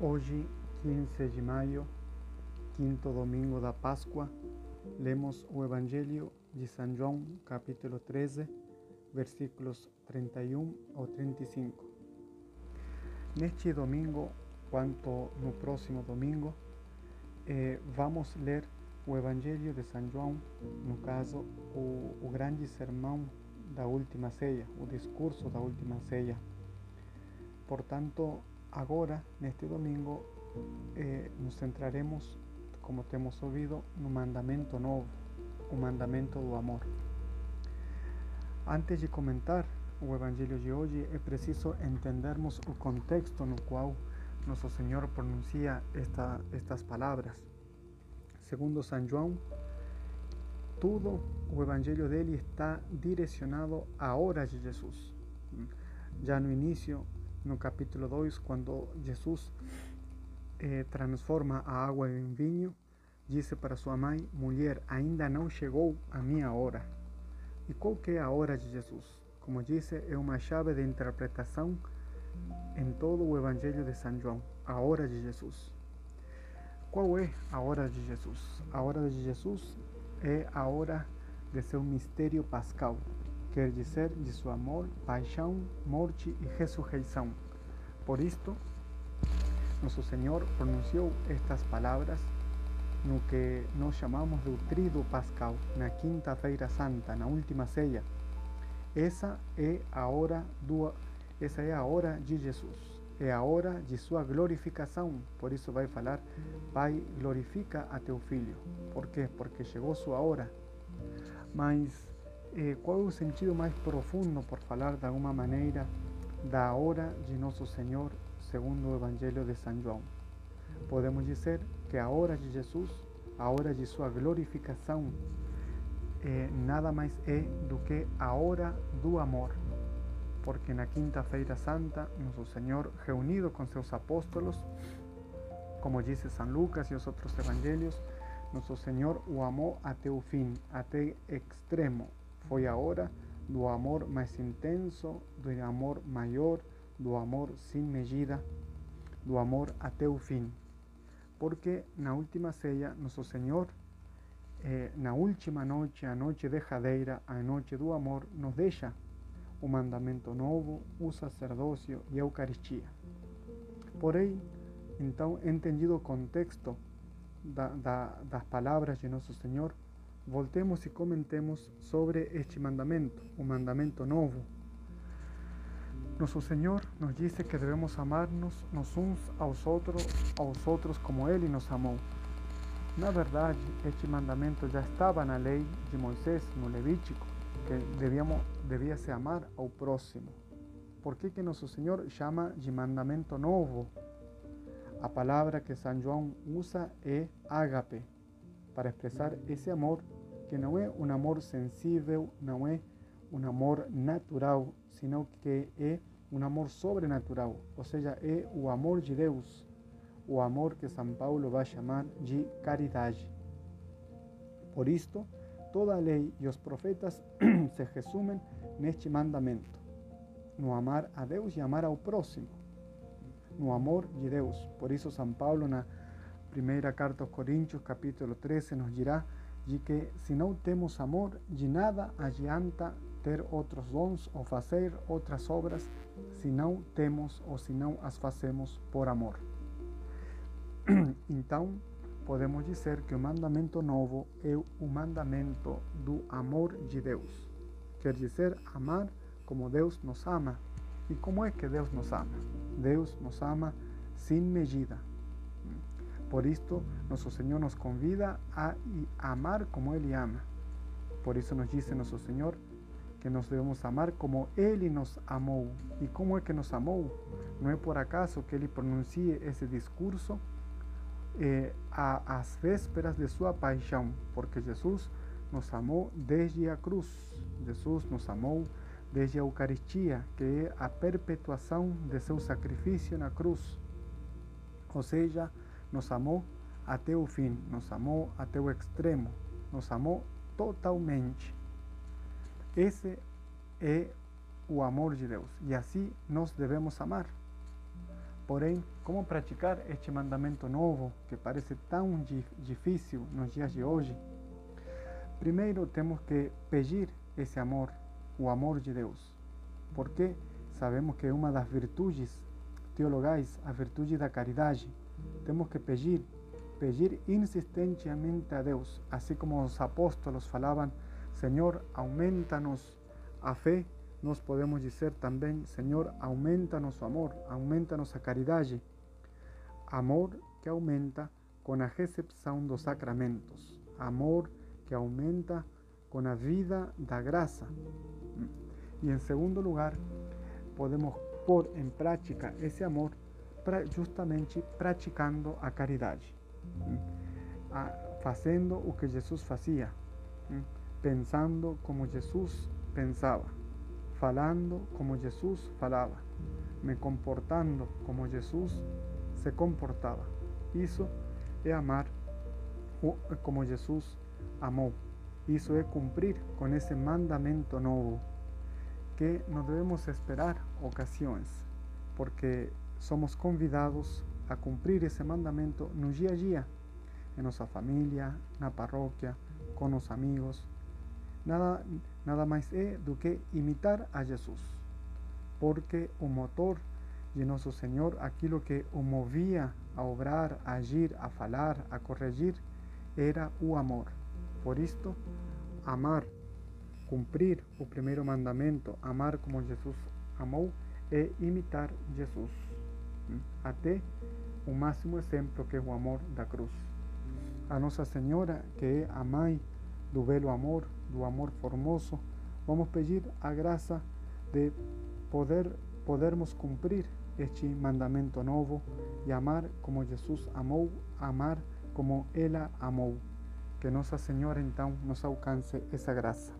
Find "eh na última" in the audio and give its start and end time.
154.62-155.64